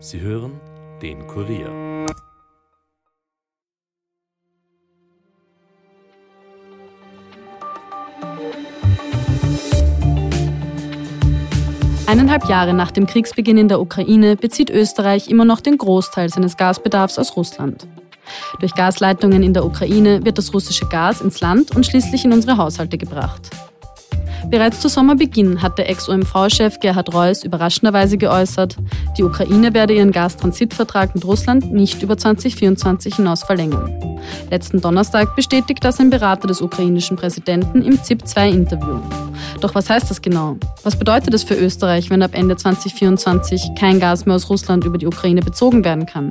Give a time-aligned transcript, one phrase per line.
[0.00, 0.60] Sie hören
[1.02, 2.06] den Kurier.
[12.06, 16.56] Eineinhalb Jahre nach dem Kriegsbeginn in der Ukraine bezieht Österreich immer noch den Großteil seines
[16.56, 17.88] Gasbedarfs aus Russland.
[18.60, 22.56] Durch Gasleitungen in der Ukraine wird das russische Gas ins Land und schließlich in unsere
[22.56, 23.50] Haushalte gebracht.
[24.46, 28.76] Bereits zu Sommerbeginn hat der Ex-OMV-Chef Gerhard Reuss überraschenderweise geäußert,
[29.16, 34.18] die Ukraine werde ihren Gastransitvertrag mit Russland nicht über 2024 hinaus verlängern.
[34.50, 39.00] Letzten Donnerstag bestätigt das ein Berater des ukrainischen Präsidenten im ZIP-2-Interview.
[39.60, 40.56] Doch was heißt das genau?
[40.82, 44.98] Was bedeutet es für Österreich, wenn ab Ende 2024 kein Gas mehr aus Russland über
[44.98, 46.30] die Ukraine bezogen werden kann?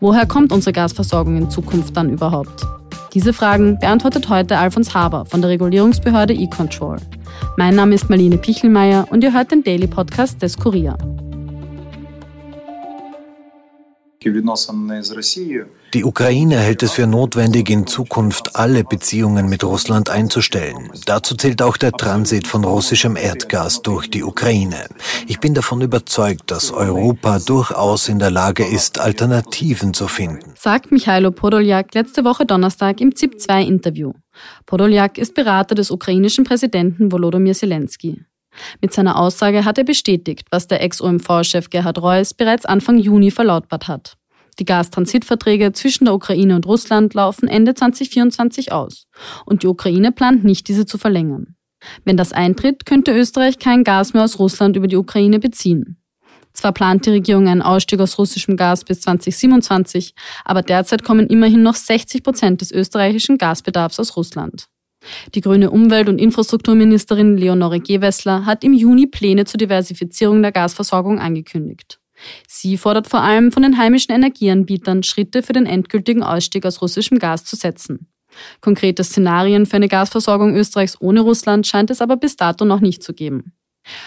[0.00, 2.66] Woher kommt unsere Gasversorgung in Zukunft dann überhaupt?
[3.14, 6.98] Diese Fragen beantwortet heute Alfons Haber von der Regulierungsbehörde eControl.
[7.56, 10.96] Mein Name ist Marlene Pichelmeier und ihr hört den Daily Podcast des Kurier.
[15.94, 20.90] Die Ukraine hält es für notwendig, in Zukunft alle Beziehungen mit Russland einzustellen.
[21.06, 24.88] Dazu zählt auch der Transit von russischem Erdgas durch die Ukraine.
[25.28, 30.52] Ich bin davon überzeugt, dass Europa durchaus in der Lage ist, Alternativen zu finden.
[30.56, 34.14] Sagt Michailo Podoljak letzte Woche Donnerstag im ZIP-2-Interview.
[34.66, 38.24] Podoljak ist Berater des ukrainischen Präsidenten Volodymyr Zelensky.
[38.80, 43.88] Mit seiner Aussage hat er bestätigt, was der Ex-OMV-Chef Gerhard Reuss bereits Anfang Juni verlautbart
[43.88, 44.16] hat.
[44.58, 49.06] Die Gastransitverträge zwischen der Ukraine und Russland laufen Ende 2024 aus
[49.46, 51.54] und die Ukraine plant nicht, diese zu verlängern.
[52.04, 56.02] Wenn das eintritt, könnte Österreich kein Gas mehr aus Russland über die Ukraine beziehen.
[56.52, 60.12] Zwar plant die Regierung einen Ausstieg aus russischem Gas bis 2027,
[60.44, 64.66] aber derzeit kommen immerhin noch 60 Prozent des österreichischen Gasbedarfs aus Russland.
[65.34, 71.18] Die grüne Umwelt- und Infrastrukturministerin Leonore Gewessler hat im Juni Pläne zur Diversifizierung der Gasversorgung
[71.18, 71.98] angekündigt.
[72.46, 77.18] Sie fordert vor allem von den heimischen Energieanbietern, Schritte für den endgültigen Ausstieg aus russischem
[77.18, 78.08] Gas zu setzen.
[78.60, 83.02] Konkrete Szenarien für eine Gasversorgung Österreichs ohne Russland scheint es aber bis dato noch nicht
[83.02, 83.52] zu geben.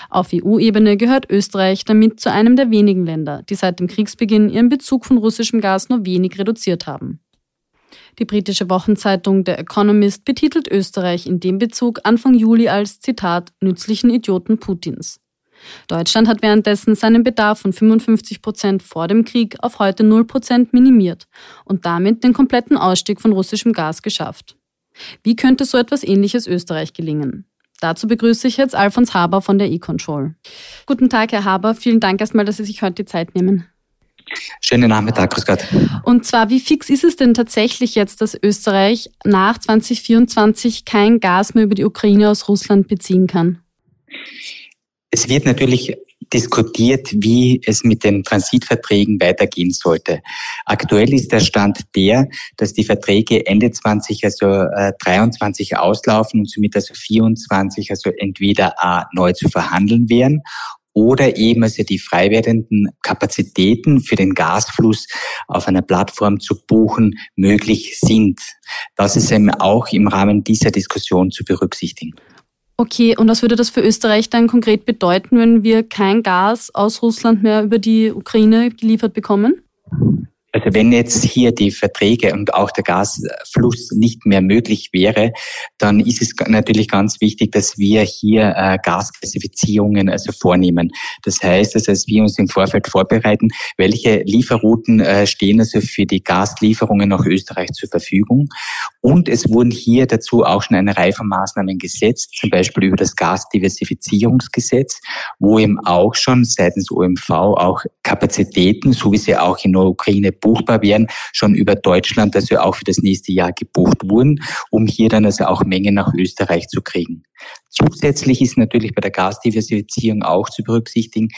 [0.10, 4.70] Auf EU-Ebene gehört Österreich damit zu einem der wenigen Länder, die seit dem Kriegsbeginn ihren
[4.70, 7.20] Bezug von russischem Gas nur wenig reduziert haben.
[8.20, 14.10] Die britische Wochenzeitung The Economist betitelt Österreich in dem Bezug Anfang Juli als Zitat nützlichen
[14.10, 15.20] Idioten Putins.
[15.88, 20.74] Deutschland hat währenddessen seinen Bedarf von 55 Prozent vor dem Krieg auf heute 0 Prozent
[20.74, 21.28] minimiert
[21.66, 24.58] und damit den kompletten Ausstieg von russischem Gas geschafft.
[25.24, 27.46] Wie könnte so etwas Ähnliches Österreich gelingen?
[27.80, 30.36] Dazu begrüße ich jetzt Alfons Haber von der eControl.
[30.86, 31.74] Guten Tag, Herr Haber.
[31.74, 33.66] Vielen Dank erstmal, dass Sie sich heute die Zeit nehmen.
[34.62, 35.66] Schönen Nachmittag, grüß Gott.
[36.04, 41.54] Und zwar, wie fix ist es denn tatsächlich jetzt, dass Österreich nach 2024 kein Gas
[41.54, 43.60] mehr über die Ukraine aus Russland beziehen kann?
[45.10, 45.98] Es wird natürlich
[46.34, 50.22] diskutiert, wie es mit den Transitverträgen weitergehen sollte.
[50.66, 52.28] Aktuell ist der Stand der,
[52.58, 58.82] dass die Verträge Ende 20, also äh, 23 auslaufen und somit also 24, also entweder
[58.82, 60.42] A, neu zu verhandeln wären
[60.94, 65.08] oder eben also die frei werdenden Kapazitäten für den Gasfluss
[65.48, 68.40] auf einer Plattform zu buchen möglich sind.
[68.96, 72.14] Das ist eben auch im Rahmen dieser Diskussion zu berücksichtigen.
[72.78, 77.04] Okay, und was würde das für Österreich dann konkret bedeuten, wenn wir kein Gas aus
[77.04, 79.62] Russland mehr über die Ukraine geliefert bekommen?
[80.64, 85.34] Also wenn jetzt hier die Verträge und auch der Gasfluss nicht mehr möglich wäre,
[85.80, 90.92] dann ist es natürlich ganz wichtig, dass wir hier äh, Gasklassifizierungen also vornehmen.
[91.24, 96.24] Das heißt, dass wir uns im Vorfeld vorbereiten, welche Lieferrouten äh, stehen also für die
[96.24, 98.48] Gaslieferungen nach Österreich zur Verfügung.
[99.02, 102.98] Und es wurden hier dazu auch schon eine Reihe von Maßnahmen gesetzt, zum Beispiel über
[102.98, 105.00] das Gasdiversifizierungsgesetz,
[105.40, 110.32] wo eben auch schon seitens OMV auch Kapazitäten, so wie sie auch in der Ukraine
[110.52, 115.08] buchbar wären, schon über Deutschland, also auch für das nächste Jahr gebucht wurden, um hier
[115.08, 117.24] dann also auch Mengen nach Österreich zu kriegen.
[117.70, 121.30] Zusätzlich ist natürlich bei der Gasdiversifizierung auch zu berücksichtigen,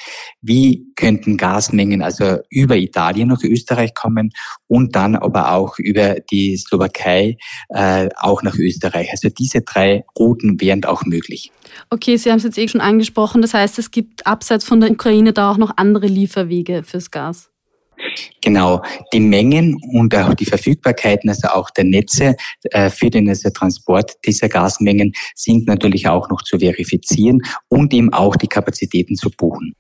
[0.42, 4.32] wie könnten Gasmengen also über Italien nach Österreich kommen
[4.68, 7.38] und dann aber auch über die Slowakei
[7.70, 9.12] äh, auch nach Österreich.
[9.12, 11.52] Also diese drei Routen wären auch möglich.
[11.92, 13.42] Okay, Sie haben es jetzt eh schon angesprochen.
[13.42, 17.53] Das heißt, es gibt abseits von der Ukraine da auch noch andere Lieferwege fürs Gas.
[18.42, 18.82] Genau,
[19.14, 22.36] die Mengen und auch die Verfügbarkeiten, also auch der Netze
[22.72, 28.12] äh, für den also Transport dieser Gasmengen sind natürlich auch noch zu verifizieren und eben
[28.14, 29.76] auch die Kapazitäten zu buchen.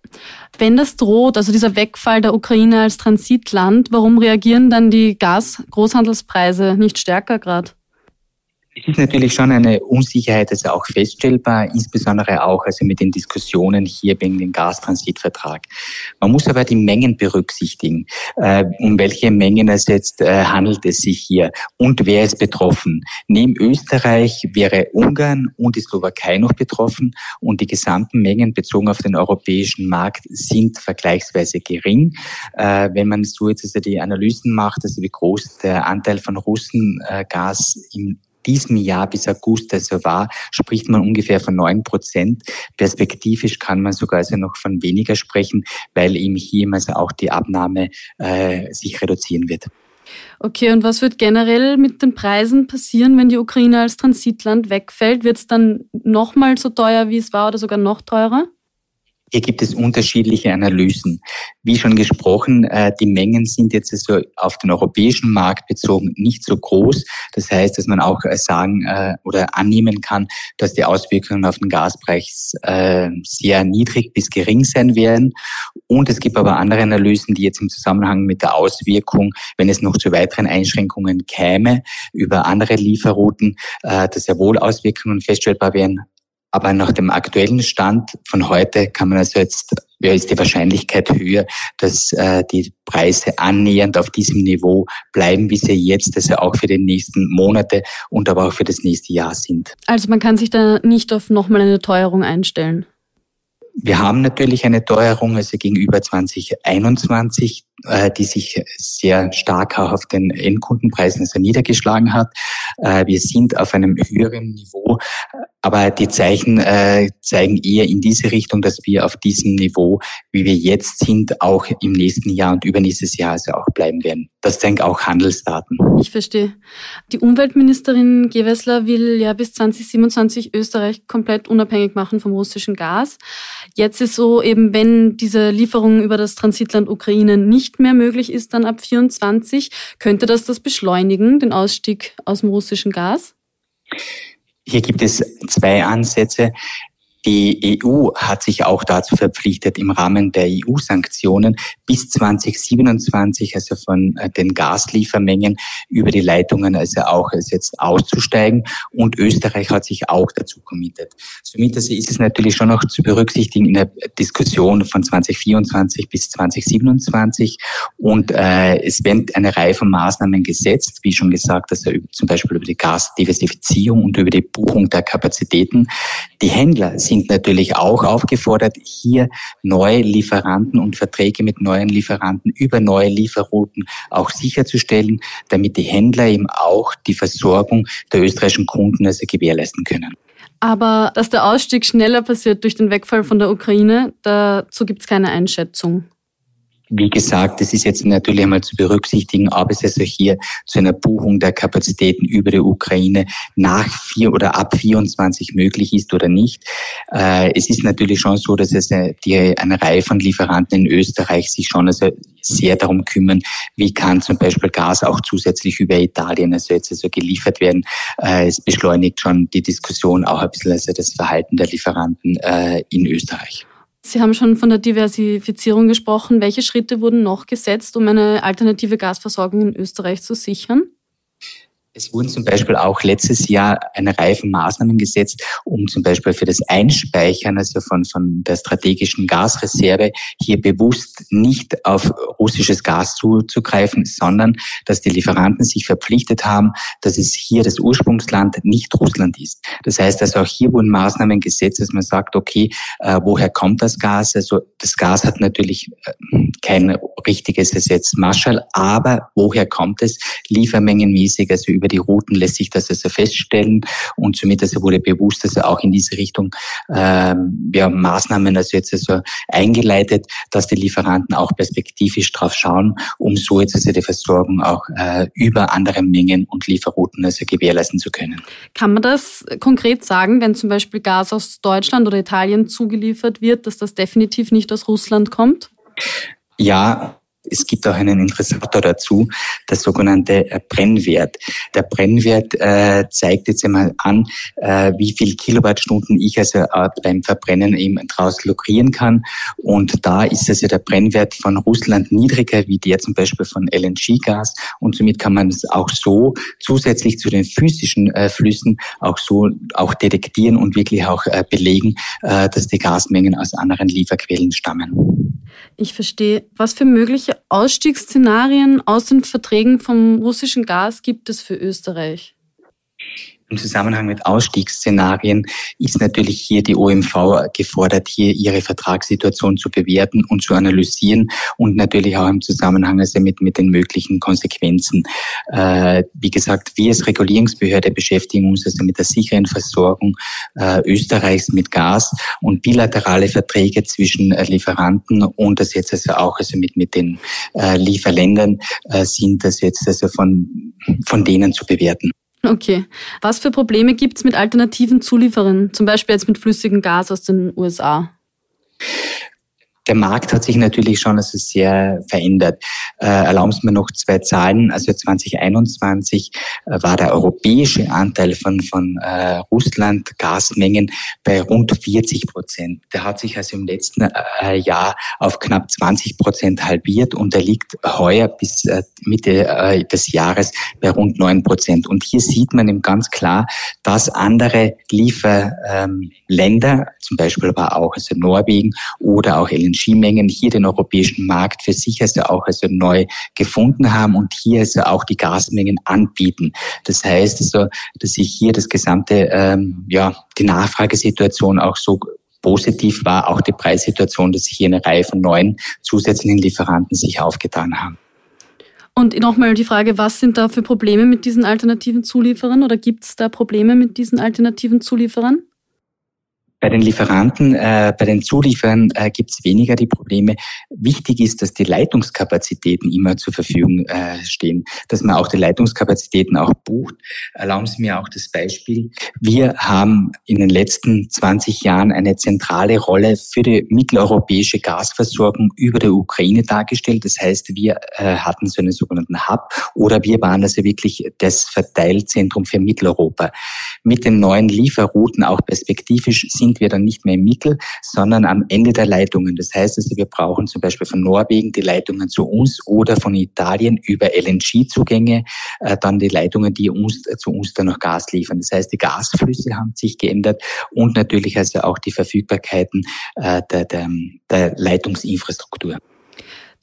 [0.57, 6.75] Wenn das droht, also dieser Wegfall der Ukraine als Transitland, warum reagieren dann die Gasgroßhandelspreise
[6.77, 7.71] nicht stärker gerade?
[8.75, 13.85] Es ist natürlich schon eine Unsicherheit, also auch feststellbar, insbesondere auch also mit den Diskussionen
[13.85, 15.61] hier wegen dem Gastransitvertrag.
[16.19, 18.07] Man muss aber die Mengen berücksichtigen.
[18.35, 23.03] Äh, um welche Mengen es jetzt äh, handelt es sich hier und wer ist betroffen?
[23.27, 28.97] Neben Österreich wäre Ungarn und die Slowakei noch betroffen und die gesamten Mengen bezogen auf
[28.97, 32.13] den europäischen Markt sind vergleichsweise gering.
[32.53, 36.37] Äh, wenn man so jetzt also die Analysen macht, also wie groß der Anteil von
[36.37, 42.43] Russengas im diesem Jahr bis August also war, spricht man ungefähr von neun Prozent.
[42.77, 45.63] Perspektivisch kann man sogar also noch von weniger sprechen,
[45.93, 49.67] weil eben hier also auch die Abnahme äh, sich reduzieren wird.
[50.39, 55.23] Okay, und was wird generell mit den Preisen passieren, wenn die Ukraine als Transitland wegfällt?
[55.23, 58.47] Wird es dann nochmal so teuer, wie es war oder sogar noch teurer?
[59.33, 61.19] Hier gibt es unterschiedliche Analysen.
[61.63, 66.45] Wie schon gesprochen, äh, die Mengen sind jetzt also auf den europäischen Markt bezogen nicht
[66.45, 67.03] so groß.
[67.33, 70.27] Das heißt, dass man auch äh, sagen äh, oder annehmen kann,
[70.57, 72.51] dass die Auswirkungen auf den Gaspreis
[73.23, 75.33] sehr niedrig bis gering sein werden.
[75.87, 79.81] Und es gibt aber andere Analysen, die jetzt im Zusammenhang mit der Auswirkung, wenn es
[79.81, 81.81] noch zu weiteren Einschränkungen käme,
[82.13, 86.01] über andere Lieferrouten, dass ja wohl Auswirkungen feststellbar wären
[86.53, 91.09] aber nach dem aktuellen Stand von heute kann man also jetzt, ja, ist die Wahrscheinlichkeit
[91.09, 91.47] höher,
[91.79, 96.67] dass äh, die Preise annähernd auf diesem Niveau bleiben, wie sie jetzt also auch für
[96.67, 99.73] die nächsten Monate und aber auch für das nächste Jahr sind.
[99.87, 102.85] Also man kann sich da nicht auf nochmal eine Teuerung einstellen.
[103.75, 107.72] Wir haben natürlich eine Teuerung, also gegenüber 2021, äh,
[108.17, 112.33] die sich sehr stark auch auf den Endkundenpreisen also niedergeschlagen hat.
[112.77, 114.97] Äh, wir sind auf einem höheren Niveau,
[115.61, 119.99] aber die Zeichen äh, zeigen eher in diese Richtung, dass wir auf diesem Niveau,
[120.31, 124.29] wie wir jetzt sind, auch im nächsten Jahr und übernächstes Jahr also auch bleiben werden.
[124.41, 125.77] Das zeigen auch Handelsdaten.
[126.01, 126.53] Ich verstehe.
[127.13, 133.17] Die Umweltministerin Gewessler will ja bis 2027 Österreich komplett unabhängig machen vom russischen Gas.
[133.75, 138.53] Jetzt ist so eben, wenn diese Lieferung über das Transitland Ukraine nicht mehr möglich ist,
[138.53, 143.35] dann ab 24, könnte das das beschleunigen, den Ausstieg aus dem russischen Gas?
[144.65, 146.53] Hier gibt es zwei Ansätze.
[147.25, 151.55] Die EU hat sich auch dazu verpflichtet, im Rahmen der EU-Sanktionen
[151.85, 155.57] bis 2027, also von äh, den Gasliefermengen
[155.89, 158.63] über die Leitungen, also auch jetzt auszusteigen.
[158.91, 161.13] Und Österreich hat sich auch dazu committet.
[161.43, 166.29] Somit also ist es natürlich schon noch zu berücksichtigen in der Diskussion von 2024 bis
[166.29, 167.57] 2027.
[167.97, 172.57] Und äh, es werden eine Reihe von Maßnahmen gesetzt, wie schon gesagt, also zum Beispiel
[172.57, 175.87] über die Gasdiversifizierung und über die Buchung der Kapazitäten.
[176.43, 179.29] Die Händler sind natürlich auch aufgefordert, hier
[179.61, 186.27] neue Lieferanten und Verträge mit neuen Lieferanten über neue Lieferrouten auch sicherzustellen, damit die Händler
[186.27, 190.15] eben auch die Versorgung der österreichischen Kunden also gewährleisten können.
[190.59, 195.07] Aber dass der Ausstieg schneller passiert durch den Wegfall von der Ukraine, dazu gibt es
[195.07, 196.03] keine Einschätzung.
[196.95, 200.37] Wie gesagt, es ist jetzt natürlich einmal zu berücksichtigen, ob es also hier
[200.67, 203.25] zu einer Buchung der Kapazitäten über die Ukraine
[203.55, 206.63] nach vier oder ab 24 möglich ist oder nicht.
[207.11, 210.91] Äh, es ist natürlich schon so, dass es äh, die, eine Reihe von Lieferanten in
[210.91, 212.11] Österreich sich schon also
[212.41, 213.41] sehr darum kümmern,
[213.75, 217.83] wie kann zum Beispiel Gas auch zusätzlich über Italien also jetzt also geliefert werden.
[218.21, 222.37] Äh, es beschleunigt schon die Diskussion auch ein bisschen also das Verhalten der Lieferanten
[222.89, 223.65] in Österreich.
[224.05, 226.41] Sie haben schon von der Diversifizierung gesprochen.
[226.41, 230.83] Welche Schritte wurden noch gesetzt, um eine alternative Gasversorgung in Österreich zu sichern?
[231.95, 236.33] Es wurden zum Beispiel auch letztes Jahr eine Reihe von Maßnahmen gesetzt, um zum Beispiel
[236.33, 243.15] für das Einspeichern, also von, von der strategischen Gasreserve, hier bewusst nicht auf russisches Gas
[243.15, 246.71] zuzugreifen, sondern dass die Lieferanten sich verpflichtet haben,
[247.01, 249.63] dass es hier das Ursprungsland nicht Russland ist.
[249.83, 252.71] Das heißt also auch hier wurden Maßnahmen gesetzt, dass man sagt, okay,
[253.01, 254.35] äh, woher kommt das Gas?
[254.35, 256.13] Also das Gas hat natürlich äh,
[256.63, 256.97] kein
[257.27, 260.17] richtiges Gesetz Marschall, aber woher kommt es?
[260.49, 263.81] Liefermengenmäßig, also über die Routen lässt sich das also feststellen
[264.15, 266.53] und somit also wurde bewusst also auch in diese Richtung
[266.93, 273.35] ähm, ja, Maßnahmen also jetzt also eingeleitet, dass die Lieferanten auch perspektivisch drauf schauen, um
[273.35, 278.11] so jetzt also die Versorgung auch äh, über andere Mengen und Lieferrouten also gewährleisten zu
[278.11, 278.41] können.
[278.73, 283.67] Kann man das konkret sagen, wenn zum Beispiel Gas aus Deutschland oder Italien zugeliefert wird,
[283.67, 285.71] dass das definitiv nicht aus Russland kommt?
[286.57, 287.19] Ja,
[287.49, 289.27] Es gibt auch einen Interessator dazu,
[289.69, 291.37] der sogenannte äh, Brennwert.
[291.73, 294.25] Der Brennwert äh, zeigt jetzt einmal an,
[294.57, 299.23] äh, wie viel Kilowattstunden ich also äh, beim Verbrennen eben draus lukrieren kann.
[299.57, 304.53] Und da ist also der Brennwert von Russland niedriger wie der zum Beispiel von LNG-Gas.
[304.79, 309.49] Und somit kann man es auch so zusätzlich zu den physischen äh, Flüssen auch so
[309.73, 315.13] auch detektieren und wirklich auch belegen, dass die Gasmengen aus anderen Lieferquellen stammen.
[315.77, 316.45] Ich verstehe.
[316.55, 322.35] Was für mögliche Ausstiegsszenarien aus den Verträgen vom russischen Gas gibt es für Österreich?
[323.53, 325.45] Im Zusammenhang mit Ausstiegsszenarien
[325.77, 331.27] ist natürlich hier die OMV gefordert, hier ihre Vertragssituation zu bewerten und zu analysieren
[331.59, 335.03] und natürlich auch im Zusammenhang also mit, mit den möglichen Konsequenzen.
[335.51, 340.15] Äh, wie gesagt, wir als Regulierungsbehörde beschäftigen uns also mit der sicheren Versorgung
[340.55, 346.39] äh, Österreichs mit Gas und bilaterale Verträge zwischen äh, Lieferanten und das jetzt also auch
[346.39, 347.19] also mit, mit den
[347.53, 350.73] äh, Lieferländern äh, sind das jetzt also von,
[351.05, 352.09] von denen zu bewerten.
[352.45, 352.85] Okay.
[353.21, 357.21] Was für Probleme gibt es mit alternativen Zulieferern, zum Beispiel jetzt mit flüssigem Gas aus
[357.21, 358.12] den USA?
[359.87, 362.63] Der Markt hat sich natürlich schon also sehr verändert.
[362.99, 364.71] Äh, erlauben Sie mir noch zwei Zahlen.
[364.71, 366.31] Also 2021
[366.65, 370.91] äh, war der europäische Anteil von, von äh, Russland Gasmengen
[371.23, 372.81] bei rund 40 Prozent.
[372.93, 374.07] Der hat sich also im letzten
[374.41, 379.83] äh, Jahr auf knapp 20 Prozent halbiert und er liegt heuer bis äh, Mitte äh,
[379.83, 381.87] des Jahres bei rund 9 Prozent.
[381.87, 383.47] Und hier sieht man eben ganz klar,
[383.83, 390.49] dass andere Lieferländer, ähm, zum Beispiel aber auch also Norwegen oder auch LNG, LNG-Mengen hier
[390.49, 395.03] den europäischen Markt für sich also auch also neu gefunden haben und hier also auch
[395.03, 396.51] die Gasmengen anbieten.
[396.85, 397.67] Das heißt also,
[397.99, 401.99] dass sich hier das gesamte, ähm, ja, die Nachfragesituation auch so
[402.41, 407.19] positiv war, auch die Preissituation, dass sich hier eine Reihe von neuen zusätzlichen Lieferanten sich
[407.19, 407.97] aufgetan haben.
[408.95, 413.05] Und nochmal die Frage, was sind da für Probleme mit diesen alternativen Zulieferern oder gibt
[413.05, 415.39] es da Probleme mit diesen alternativen Zulieferern?
[416.63, 420.37] Bei den Lieferanten, äh, bei den Zulieferern äh, gibt es weniger die Probleme.
[420.69, 426.37] Wichtig ist, dass die Leitungskapazitäten immer zur Verfügung äh, stehen, dass man auch die Leitungskapazitäten
[426.37, 426.95] auch bucht.
[427.33, 428.91] Erlauben Sie mir auch das Beispiel.
[429.19, 435.79] Wir haben in den letzten 20 Jahren eine zentrale Rolle für die mitteleuropäische Gasversorgung über
[435.79, 437.03] der Ukraine dargestellt.
[437.03, 441.43] Das heißt, wir äh, hatten so einen sogenannten Hub oder wir waren also wirklich das
[441.43, 443.31] Verteilzentrum für Mitteleuropa.
[443.83, 448.25] Mit den neuen Lieferrouten auch perspektivisch sind sind wir dann nicht mehr im Mittel, sondern
[448.25, 449.35] am Ende der Leitungen.
[449.35, 453.15] Das heißt also, wir brauchen zum Beispiel von Norwegen die Leitungen zu uns oder von
[453.15, 455.23] Italien über LNG-Zugänge
[455.61, 458.39] äh, dann die Leitungen, die uns äh, zu uns dann noch Gas liefern.
[458.39, 460.41] Das heißt, die Gasflüsse haben sich geändert
[460.71, 462.83] und natürlich also auch die Verfügbarkeiten
[463.15, 463.89] äh, der, der,
[464.29, 465.77] der Leitungsinfrastruktur.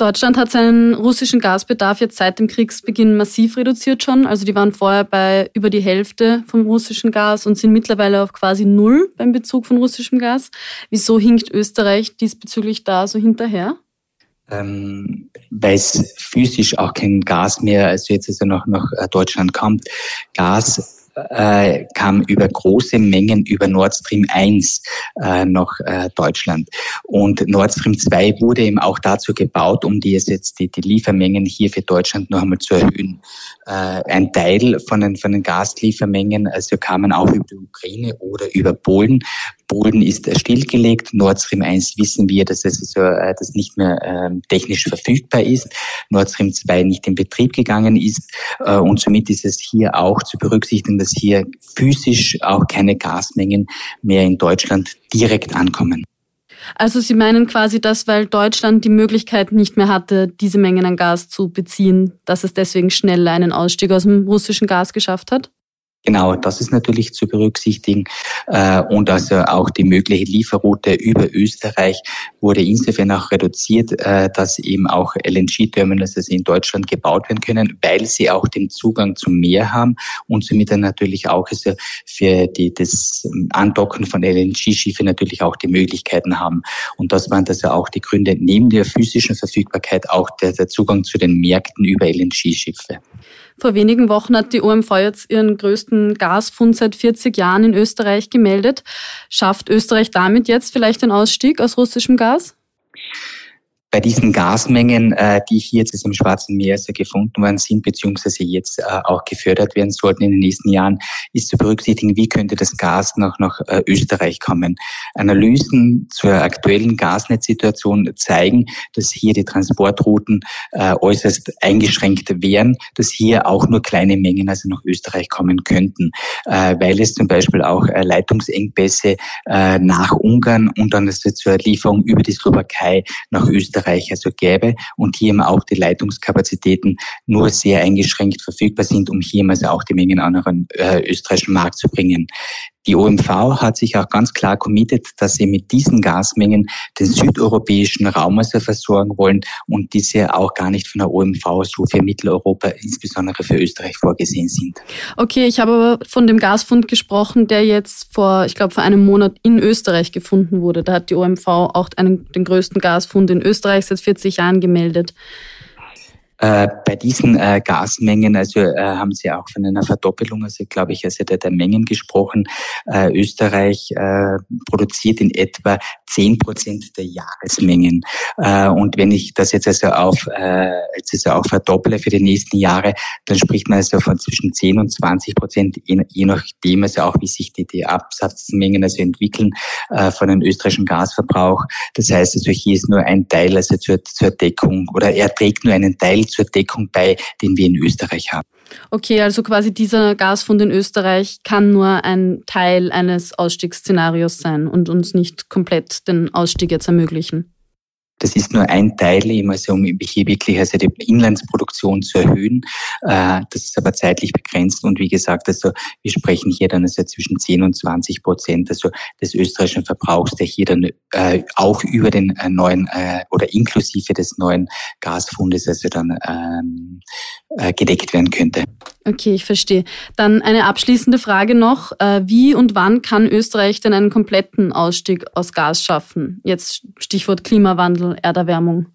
[0.00, 4.26] Deutschland hat seinen russischen Gasbedarf jetzt seit dem Kriegsbeginn massiv reduziert schon.
[4.26, 8.33] Also die waren vorher bei über die Hälfte vom russischen Gas und sind mittlerweile auf
[8.33, 10.50] quasi null beim Bezug von russischem Gas.
[10.88, 13.76] Wieso hinkt Österreich diesbezüglich da so hinterher?
[14.50, 19.87] Ähm, weil es physisch auch kein Gas mehr, also jetzt also noch nach Deutschland kommt.
[20.35, 21.00] Gas
[21.31, 24.83] äh, kam über große Mengen über Nord Stream 1
[25.23, 26.69] äh, nach äh, Deutschland.
[27.05, 31.47] Und Nord Stream 2 wurde eben auch dazu gebaut, um die, jetzt die, die Liefermengen
[31.47, 33.21] hier für Deutschland noch einmal zu erhöhen.
[33.67, 38.47] Äh, ein Teil von den, von den Gasliefermengen also kamen auch über die Ukraine oder
[38.55, 39.21] über Polen.
[39.71, 41.15] Polen ist stillgelegt.
[41.15, 45.43] Nord Stream 1 wissen wir, dass es also, äh, das nicht mehr äh, technisch verfügbar
[45.43, 45.69] ist.
[46.11, 48.29] Nord Stream 2 nicht in Betrieb gegangen ist.
[48.65, 51.47] Äh, und somit ist es hier auch zu berücksichtigen, dass hier
[51.77, 53.69] physisch auch keine Gasmengen
[54.03, 56.05] mehr in Deutschland direkt ankommen.
[56.75, 60.97] Also Sie meinen quasi, dass weil Deutschland die Möglichkeit nicht mehr hatte, diese Mengen an
[60.97, 65.50] Gas zu beziehen, dass es deswegen schnell einen Ausstieg aus dem russischen Gas geschafft hat?
[66.02, 68.04] Genau, das ist natürlich zu berücksichtigen.
[68.47, 72.00] Äh, und also auch die mögliche Lieferroute über Österreich
[72.40, 77.78] wurde insofern auch reduziert, äh, dass eben auch LNG-Terminals also in Deutschland gebaut werden können,
[77.83, 79.95] weil sie auch den Zugang zum Meer haben
[80.26, 81.75] und somit dann natürlich auch also
[82.07, 86.62] für die, das Andocken von LNG-Schiffe natürlich auch die Möglichkeiten haben.
[86.97, 91.04] Und das waren also auch die Gründe neben der physischen Verfügbarkeit auch der, der Zugang
[91.04, 93.00] zu den Märkten über LNG-Schiffe.
[93.61, 98.31] Vor wenigen Wochen hat die OMV jetzt ihren größten Gasfund seit 40 Jahren in Österreich
[98.31, 98.83] gemeldet.
[99.29, 102.57] Schafft Österreich damit jetzt vielleicht den Ausstieg aus russischem Gas?
[103.91, 108.45] Bei diesen Gasmengen, äh, die hier jetzt im Schwarzen Meer also gefunden worden sind, beziehungsweise
[108.45, 110.99] jetzt äh, auch gefördert werden sollten in den nächsten Jahren,
[111.33, 114.77] ist zu berücksichtigen, wie könnte das Gas noch nach äh, Österreich kommen.
[115.15, 120.41] Analysen zur aktuellen Gasnetzsituation zeigen, dass hier die Transportrouten
[120.73, 126.11] äh, äußerst eingeschränkt wären, dass hier auch nur kleine Mengen also nach Österreich kommen könnten,
[126.47, 129.17] äh, weil es zum Beispiel auch äh, Leitungsengpässe
[129.47, 134.75] äh, nach Ungarn und dann zur Lieferung über die Slowakei nach Österreich Österreich also gäbe
[134.97, 136.97] und hier eben auch die Leitungskapazitäten
[137.27, 141.55] nur sehr eingeschränkt verfügbar sind, um hier also auch die Mengen an den äh, österreichischen
[141.55, 142.27] Markt zu bringen.
[142.87, 143.29] Die OMV
[143.61, 146.67] hat sich auch ganz klar committed, dass sie mit diesen Gasmengen
[146.99, 151.85] den südeuropäischen Raum also versorgen wollen und diese auch gar nicht von der OMV so
[151.91, 154.79] für Mitteleuropa, insbesondere für Österreich vorgesehen sind.
[155.17, 159.05] Okay, ich habe aber von dem Gasfund gesprochen, der jetzt vor, ich glaube, vor einem
[159.05, 160.83] Monat in Österreich gefunden wurde.
[160.83, 165.13] Da hat die OMV auch einen, den größten Gasfund in Österreich seit 40 Jahren gemeldet.
[166.41, 170.93] Äh, bei diesen äh, Gasmengen, also äh, haben Sie auch von einer Verdoppelung, also glaube
[170.93, 172.45] ich, also der, der Mengen gesprochen.
[172.87, 175.79] Äh, Österreich äh, produziert in etwa
[176.09, 178.01] zehn Prozent der Jahresmengen.
[178.37, 180.27] Und wenn ich das jetzt also auf
[180.97, 182.95] jetzt also auch verdopple für die nächsten Jahre,
[183.27, 187.29] dann spricht man also von zwischen 10 und 20 Prozent, je, nachdem also auch, wie
[187.29, 189.51] sich die, die Absatzmengen also entwickeln
[190.11, 191.65] von dem österreichischen Gasverbrauch.
[191.95, 195.65] Das heißt also, hier ist nur ein Teil also zur, zur Deckung oder er trägt
[195.65, 198.49] nur einen Teil zur Deckung bei, den wir in Österreich haben.
[198.91, 204.89] Okay, also quasi dieser Gasfund in Österreich kann nur ein Teil eines Ausstiegsszenarios sein und
[204.89, 207.50] uns nicht komplett den Ausstieg jetzt ermöglichen.
[208.21, 212.61] Das ist nur ein Teil, eben also um hier wirklich also die Inlandsproduktion zu erhöhen.
[213.03, 215.73] Äh, das ist aber zeitlich begrenzt und wie gesagt, also
[216.03, 220.47] wir sprechen hier dann also zwischen 10 und 20 Prozent also des österreichischen Verbrauchs, der
[220.47, 222.89] hier dann äh, auch über den äh, neuen
[223.31, 224.69] oder inklusive des neuen
[225.00, 227.00] Gasfundes also dann ähm,
[227.77, 228.65] gedeckt werden könnte.
[229.12, 229.85] Okay, ich verstehe.
[230.14, 231.93] Dann eine abschließende Frage noch.
[232.23, 236.40] Wie und wann kann Österreich denn einen kompletten Ausstieg aus Gas schaffen?
[236.45, 238.87] Jetzt Stichwort Klimawandel Erderwärmung?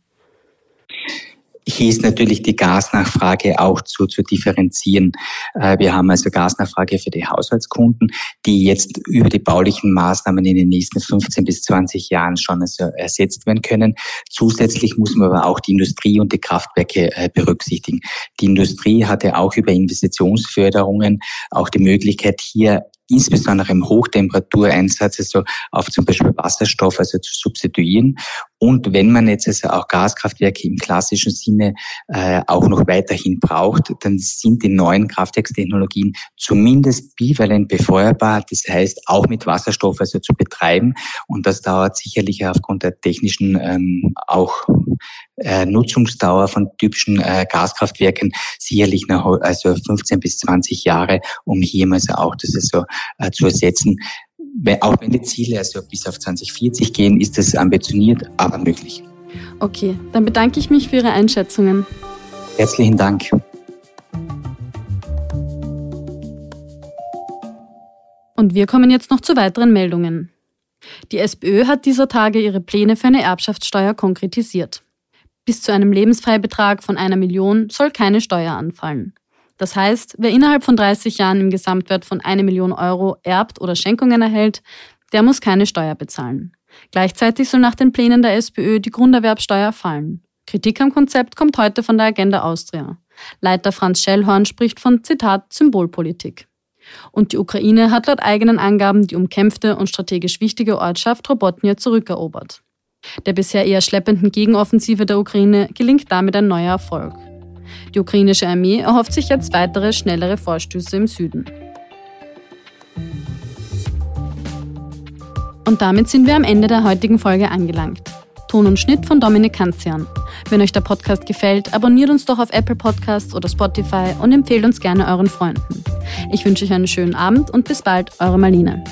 [1.67, 5.13] Hier ist natürlich die Gasnachfrage auch zu, zu differenzieren.
[5.55, 8.11] Äh, wir haben also Gasnachfrage für die Haushaltskunden,
[8.45, 12.85] die jetzt über die baulichen Maßnahmen in den nächsten 15 bis 20 Jahren schon also
[12.95, 13.95] ersetzt werden können.
[14.29, 17.99] Zusätzlich muss man aber auch die Industrie und die Kraftwerke äh, berücksichtigen.
[18.39, 21.19] Die Industrie hatte auch über Investitionsförderungen
[21.49, 28.15] auch die Möglichkeit, hier insbesondere im Hochtemperatureinsatz, also auf zum Beispiel Wasserstoff, also zu substituieren.
[28.65, 31.75] Und wenn man jetzt also auch Gaskraftwerke im klassischen Sinne
[32.07, 39.01] äh, auch noch weiterhin braucht, dann sind die neuen Kraftwerkstechnologien zumindest bivalent befeuerbar, das heißt
[39.05, 40.95] auch mit Wasserstoff also zu betreiben.
[41.27, 44.67] Und das dauert sicherlich aufgrund der technischen ähm, auch
[45.37, 51.85] äh, Nutzungsdauer von typischen äh, Gaskraftwerken sicherlich noch also 15 bis 20 Jahre, um hier
[51.85, 52.85] mal so auch das also,
[53.19, 53.97] äh, zu ersetzen
[54.81, 59.03] auch wenn die Ziele also bis auf 2040 gehen, ist es ambitioniert, aber möglich.
[59.59, 61.85] Okay, dann bedanke ich mich für Ihre Einschätzungen.
[62.57, 63.29] Herzlichen Dank.
[68.35, 70.31] Und wir kommen jetzt noch zu weiteren Meldungen.
[71.11, 74.83] Die SPÖ hat dieser Tage ihre Pläne für eine Erbschaftssteuer konkretisiert.
[75.45, 79.13] Bis zu einem Lebensfreibetrag von einer Million soll keine Steuer anfallen.
[79.57, 83.75] Das heißt, wer innerhalb von 30 Jahren im Gesamtwert von eine Million Euro erbt oder
[83.75, 84.61] Schenkungen erhält,
[85.13, 86.51] der muss keine Steuer bezahlen.
[86.91, 90.21] Gleichzeitig soll nach den Plänen der SPÖ die Grunderwerbsteuer fallen.
[90.45, 92.97] Kritik am Konzept kommt heute von der Agenda Austria.
[93.41, 96.47] Leiter Franz Schellhorn spricht von Zitat Symbolpolitik.
[97.11, 102.61] Und die Ukraine hat laut eigenen Angaben die umkämpfte und strategisch wichtige Ortschaft Robotnia zurückerobert.
[103.25, 107.13] Der bisher eher schleppenden Gegenoffensive der Ukraine gelingt damit ein neuer Erfolg.
[107.95, 111.45] Die ukrainische Armee erhofft sich jetzt weitere, schnellere Vorstöße im Süden.
[115.65, 118.01] Und damit sind wir am Ende der heutigen Folge angelangt.
[118.49, 120.05] Ton und Schnitt von Dominik Kanzian.
[120.49, 124.65] Wenn euch der Podcast gefällt, abonniert uns doch auf Apple Podcasts oder Spotify und empfehlt
[124.65, 125.83] uns gerne euren Freunden.
[126.33, 128.83] Ich wünsche euch einen schönen Abend und bis bald, eure Marlene.